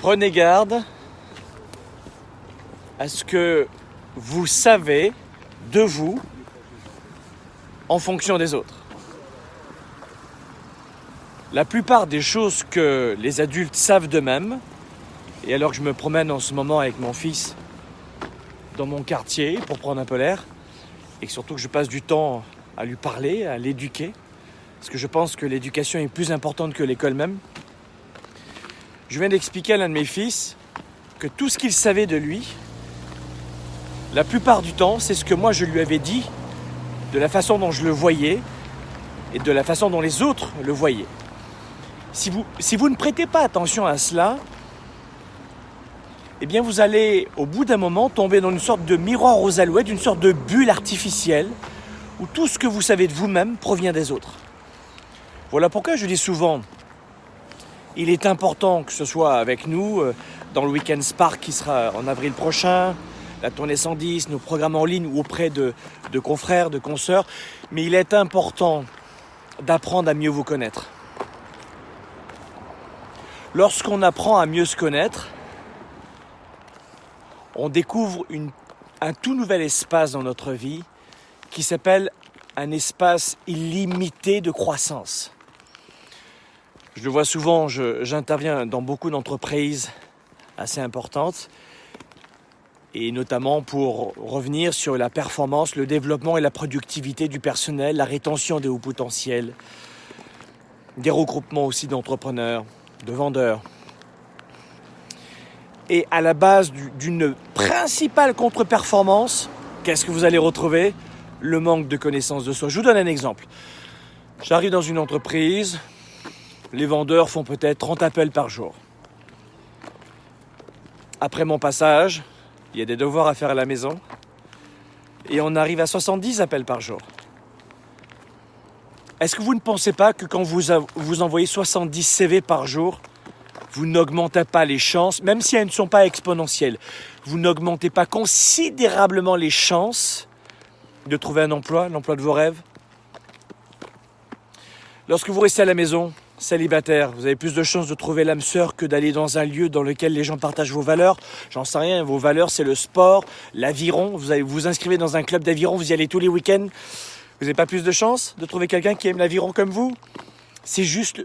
[0.00, 0.82] Prenez garde
[2.98, 3.68] à ce que
[4.16, 5.12] vous savez
[5.72, 6.18] de vous
[7.86, 8.72] en fonction des autres.
[11.52, 14.58] La plupart des choses que les adultes savent d'eux-mêmes,
[15.46, 17.54] et alors que je me promène en ce moment avec mon fils
[18.78, 20.46] dans mon quartier pour prendre un peu l'air,
[21.20, 22.42] et surtout que je passe du temps
[22.78, 24.14] à lui parler, à l'éduquer,
[24.78, 27.36] parce que je pense que l'éducation est plus importante que l'école même,
[29.10, 30.56] je viens d'expliquer à l'un de mes fils
[31.18, 32.46] que tout ce qu'il savait de lui,
[34.14, 36.24] la plupart du temps, c'est ce que moi je lui avais dit,
[37.12, 38.38] de la façon dont je le voyais
[39.34, 41.06] et de la façon dont les autres le voyaient.
[42.12, 44.38] Si vous, ne prêtez pas attention à cela,
[46.40, 49.58] eh bien vous allez au bout d'un moment tomber dans une sorte de miroir aux
[49.58, 51.48] alouettes, une sorte de bulle artificielle
[52.20, 54.34] où tout ce que vous savez de vous-même provient des autres.
[55.50, 56.60] Voilà pourquoi je dis souvent,
[57.96, 60.14] il est important que ce soit avec nous euh,
[60.54, 62.94] dans le Weekend Spark qui sera en avril prochain,
[63.42, 65.74] la tournée 110, nos programmes en ligne ou auprès de,
[66.22, 67.26] confrères, de consoeurs,
[67.72, 68.84] mais il est important
[69.62, 70.88] d'apprendre à mieux vous connaître.
[73.54, 75.28] Lorsqu'on apprend à mieux se connaître,
[77.56, 78.24] on découvre
[79.00, 80.84] un tout nouvel espace dans notre vie
[81.50, 82.10] qui s'appelle
[82.56, 85.32] un espace illimité de croissance.
[86.96, 89.90] Je le vois souvent, j'interviens dans beaucoup d'entreprises
[90.58, 91.48] assez importantes,
[92.94, 98.04] et notamment pour revenir sur la performance, le développement et la productivité du personnel, la
[98.04, 99.54] rétention des hauts potentiels,
[100.98, 102.64] des regroupements aussi d'entrepreneurs,
[103.06, 103.62] de vendeurs.
[105.88, 109.48] Et à la base d'une principale contre-performance,
[109.84, 110.92] qu'est-ce que vous allez retrouver?
[111.40, 112.68] Le manque de connaissance de soi.
[112.68, 113.46] Je vous donne un exemple.
[114.42, 115.78] J'arrive dans une entreprise,
[116.72, 118.74] les vendeurs font peut-être 30 appels par jour.
[121.20, 122.22] Après mon passage,
[122.72, 124.00] il y a des devoirs à faire à la maison,
[125.28, 126.98] et on arrive à 70 appels par jour.
[129.20, 130.62] Est-ce que vous ne pensez pas que quand vous,
[130.94, 133.00] vous envoyez 70 CV par jour,
[133.72, 136.78] vous n'augmentez pas les chances, même si elles ne sont pas exponentielles,
[137.24, 140.26] vous n'augmentez pas considérablement les chances
[141.06, 142.62] de trouver un emploi, l'emploi de vos rêves?
[145.08, 148.40] Lorsque vous restez à la maison, célibataire, vous avez plus de chances de trouver l'âme
[148.40, 151.18] sœur que d'aller dans un lieu dans lequel les gens partagent vos valeurs.
[151.50, 153.24] J'en sais rien, vos valeurs c'est le sport,
[153.54, 156.66] l'aviron, vous vous inscrivez dans un club d'aviron, vous y allez tous les week-ends.
[157.40, 159.94] Vous n'avez pas plus de chances de trouver quelqu'un qui aime l'aviron comme vous?
[160.64, 161.24] C'est juste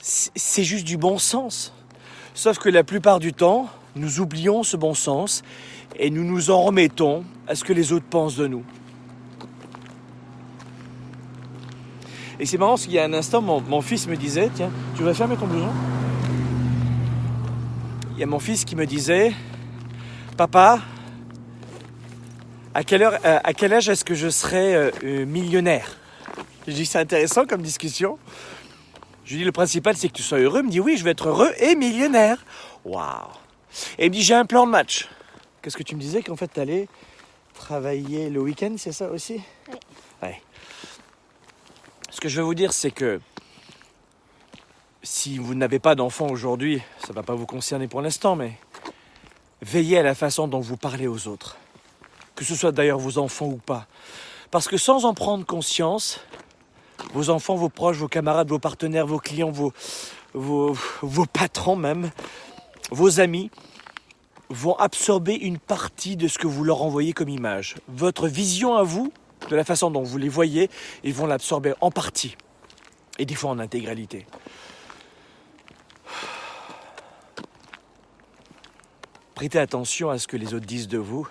[0.00, 1.74] c'est juste du bon sens.
[2.34, 5.42] Sauf que la plupart du temps, nous oublions ce bon sens
[5.96, 8.64] et nous nous en remettons à ce que les autres pensent de nous.
[12.42, 15.04] Et c'est marrant parce qu'il y a un instant, mon, fils me disait, tiens, tu
[15.04, 15.70] vas fermer ton blouson
[18.14, 19.32] Il y a mon fils qui me disait,
[20.36, 20.80] papa,
[22.74, 25.98] à quelle, heure, euh, à quel âge est-ce que je serai euh, euh, millionnaire?
[26.66, 28.18] Je dis, c'est intéressant comme discussion.
[29.24, 30.62] Je lui dis, le principal, c'est que tu sois heureux.
[30.62, 32.44] Il me dit, oui, je vais être heureux et millionnaire.
[32.84, 33.28] Waouh
[34.00, 35.08] Et il me dit, j'ai un plan de match.
[35.62, 36.88] Qu'est-ce que tu me disais qu'en fait, tu allais
[37.54, 39.40] travailler le week-end, c'est ça aussi?
[39.68, 39.76] Oui.
[40.24, 40.42] Ouais.
[42.22, 43.20] Que je veux vous dire, c'est que
[45.02, 48.52] si vous n'avez pas d'enfant aujourd'hui, ça ne va pas vous concerner pour l'instant, mais
[49.60, 51.56] veillez à la façon dont vous parlez aux autres.
[52.36, 53.88] Que ce soit d'ailleurs vos enfants ou pas.
[54.52, 56.20] Parce que sans en prendre conscience,
[57.12, 59.72] vos enfants, vos proches, vos camarades, vos partenaires, vos clients, vos,
[60.32, 62.12] vos, vos patrons même,
[62.92, 63.50] vos amis,
[64.48, 67.74] vont absorber une partie de ce que vous leur envoyez comme image.
[67.88, 69.12] Votre vision à vous
[69.48, 70.70] de la façon dont vous les voyez,
[71.04, 72.36] ils vont l'absorber en partie,
[73.18, 74.26] et des fois en intégralité.
[79.34, 81.26] Prêtez attention à ce que les autres disent de vous,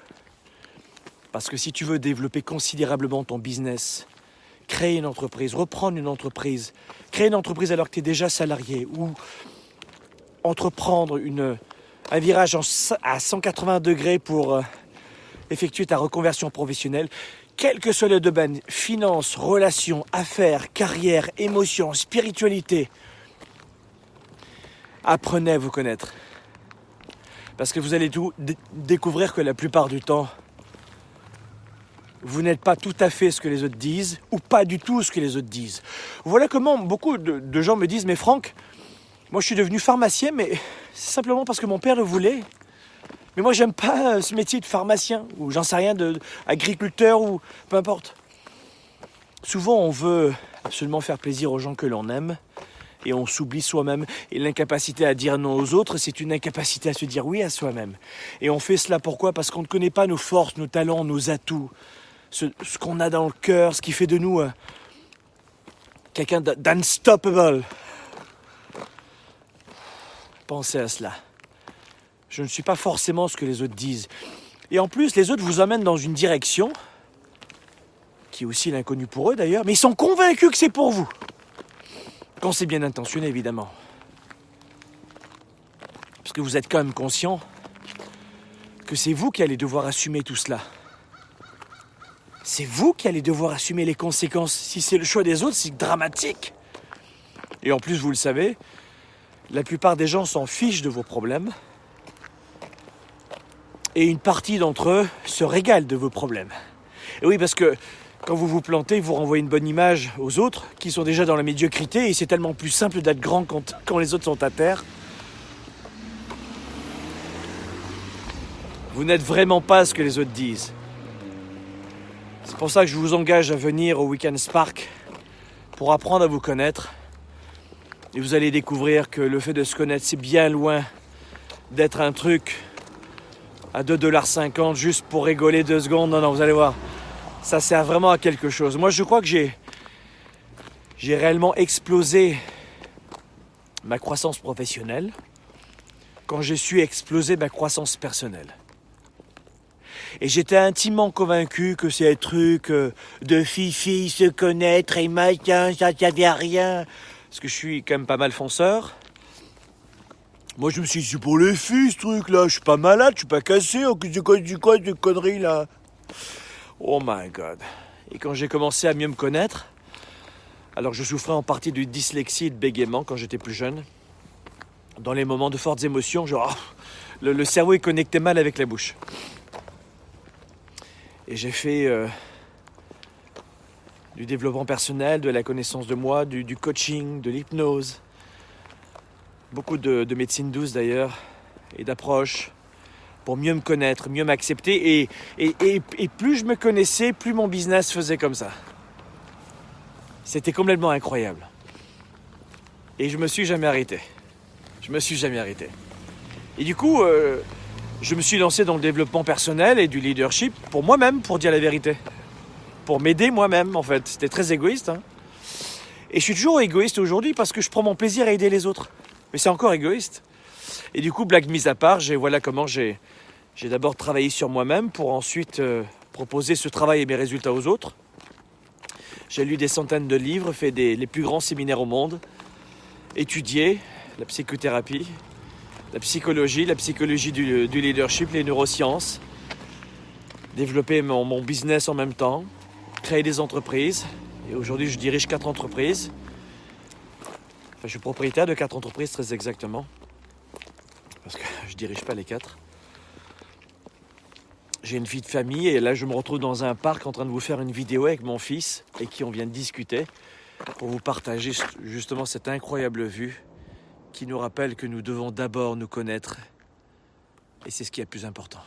[1.32, 4.06] parce que si tu veux développer considérablement ton business,
[4.68, 6.74] créer une entreprise, reprendre une entreprise,
[7.12, 9.12] créer une entreprise alors que tu es déjà salarié, ou
[10.44, 11.20] entreprendre
[12.12, 12.58] un virage
[13.02, 14.62] à 180 degrés pour euh,
[15.50, 17.10] effectuer ta reconversion professionnelle,
[17.62, 22.90] quel que soit le domaine, finance, relations, affaires, carrière, émotions, spiritualité,
[25.04, 26.12] apprenez à vous connaître.
[27.58, 28.34] Parce que vous allez tout
[28.74, 30.28] découvrir que la plupart du temps,
[32.24, 35.04] vous n'êtes pas tout à fait ce que les autres disent ou pas du tout
[35.04, 35.84] ce que les autres disent.
[36.26, 38.56] Voilà comment beaucoup de, de gens me disent, mais Franck,
[39.32, 40.50] moi je suis devenu pharmacien, mais
[40.96, 42.40] c'est simplement parce que mon père le voulait.
[43.36, 47.42] Mais moi, j'aime pas euh, ce métier de pharmacien, ou j'en sais rien, d'agriculteur, ou
[47.70, 48.16] peu importe.
[49.44, 50.34] Souvent, on veut
[50.64, 52.38] absolument faire plaisir aux gens que l'on aime,
[53.06, 54.06] et on s'oublie soi-même.
[54.32, 57.50] Et l'incapacité à dire non aux autres, c'est une incapacité à se dire oui à
[57.50, 57.96] soi-même.
[58.42, 59.34] Et on fait cela pourquoi?
[59.34, 61.72] Parce qu'on ne connaît pas nos forces, nos talents, nos atouts,
[62.30, 62.46] ce,
[62.80, 64.50] qu'on a dans le cœur, ce qui fait de nous euh,
[66.14, 67.64] quelqu'un d'unstoppable.
[70.48, 71.14] Pensez à cela.
[72.32, 74.08] Je ne suis pas forcément ce que les autres disent.
[74.72, 76.72] Et en plus, les autres vous amènent dans une direction,
[78.32, 81.10] qui est aussi l'inconnu pour eux d'ailleurs, mais ils sont convaincus que c'est pour vous.
[82.40, 83.70] Quand c'est bien intentionné, évidemment.
[86.24, 87.42] Parce que vous êtes quand même conscient
[88.88, 90.62] que c'est vous qui allez devoir assumer tout cela.
[92.44, 94.54] C'est vous qui allez devoir assumer les conséquences.
[94.54, 96.54] Si c'est le choix des autres, c'est dramatique.
[97.62, 98.58] Et en plus, vous le savez,
[99.50, 101.52] la plupart des gens s'en fichent de vos problèmes.
[103.96, 106.52] Et une partie d'entre eux se régale de vos problèmes.
[107.22, 107.76] Et oui, parce que
[108.26, 111.36] quand vous vous plantez, vous renvoyez une bonne image aux autres qui sont déjà dans
[111.36, 114.86] la médiocrité et c'est tellement plus simple d'être grand quand, les autres sont à terre.
[118.94, 120.72] Vous n'êtes vraiment pas ce que les autres disent.
[122.44, 124.88] C'est pour ça que je vous engage à venir au Weekend Spark
[125.78, 126.94] pour apprendre à vous connaître.
[128.14, 130.84] Et vous allez découvrir que le fait de se connaître, c'est bien loin
[131.72, 132.58] d'être un truc
[133.74, 136.10] à 2,50$ juste pour rigoler deux secondes.
[136.10, 136.74] Non, non, vous allez voir
[137.42, 138.78] ça sert vraiment à quelque chose.
[138.78, 139.56] Moi, je crois que j'ai,
[140.98, 142.38] j'ai réellement explosé
[143.84, 145.12] ma croissance professionnelle
[146.28, 148.56] quand j'ai su exploser ma croissance personnelle.
[150.20, 155.74] Et j'étais intimement convaincu que c'est un truc euh, de fifi, se connaître et machin,
[155.74, 156.86] ça ne à rien.
[157.30, 158.96] Parce que je suis quand même pas mal fonceur.
[160.62, 162.44] Moi, je me suis dit, c'est pour les filles, ce truc-là.
[162.44, 163.84] Je suis pas malade, je suis pas cassé.
[163.84, 165.66] Oh, quoi, du quoi, de conneries, là
[166.80, 167.58] Oh my god.
[168.12, 169.66] Et quand j'ai commencé à mieux me connaître,
[170.76, 173.84] alors je souffrais en partie de dyslexie et de bégaiement quand j'étais plus jeune.
[175.00, 176.56] Dans les moments de fortes émotions, genre,
[177.24, 178.96] le, cerveau est connecté mal avec la bouche.
[181.28, 182.06] Et j'ai fait euh,
[184.16, 188.00] du développement personnel, de la connaissance de moi, du, coaching, de l'hypnose,
[189.54, 191.18] beaucoup de, de médecine douce d'ailleurs,
[191.78, 192.52] et d'approche
[193.26, 195.08] pour mieux me connaître, mieux m'accepter.
[195.38, 198.52] Et, plus je me connaissais, plus mon business faisait comme ça.
[200.24, 201.48] C'était complètement incroyable.
[203.00, 204.00] Et je me suis jamais arrêté.
[204.82, 205.70] Je me suis jamais arrêté.
[206.58, 207.42] Et du coup, euh,
[208.02, 211.52] je me suis lancé dans le développement personnel et du leadership pour moi-même, pour dire
[211.52, 211.98] la vérité.
[212.86, 214.08] Pour m'aider moi-même, en fait.
[214.08, 214.90] C'était très égoïste.
[214.90, 215.02] Hein.
[216.12, 218.66] Et je suis toujours égoïste aujourd'hui parce que je prends mon plaisir à aider les
[218.66, 218.90] autres.
[219.32, 220.24] Mais c'est encore égoïste.
[220.94, 223.00] Et du coup, blague mise à part, voilà comment j'ai,
[223.64, 227.96] d'abord travaillé sur moi-même pour ensuite euh, proposer ce travail et mes résultats aux autres.
[229.30, 232.20] J'ai lu des centaines de livres, fait des, les plus grands séminaires au monde,
[233.16, 233.80] étudié
[234.20, 235.08] la psychothérapie,
[235.94, 239.22] la psychologie, la psychologie du, leadership, les neurosciences,
[240.56, 242.44] développé mon, mon, business en même temps,
[243.04, 244.06] créé des entreprises.
[244.52, 246.12] Et aujourd'hui, je dirige quatre entreprises.
[247.84, 249.86] Je suis propriétaire de quatre entreprises très exactement
[251.24, 252.58] parce que je dirige pas les quatre.
[254.84, 257.26] J'ai une vie de famille et là je me retrouve dans un parc en train
[257.26, 260.06] de vous faire une vidéo avec mon fils et qui on vient de discuter
[260.78, 261.52] pour vous partager
[261.84, 263.44] justement cette incroyable vue
[264.14, 266.38] qui nous rappelle que nous devons d'abord nous connaître
[267.66, 268.62] et c'est ce qui est le plus important.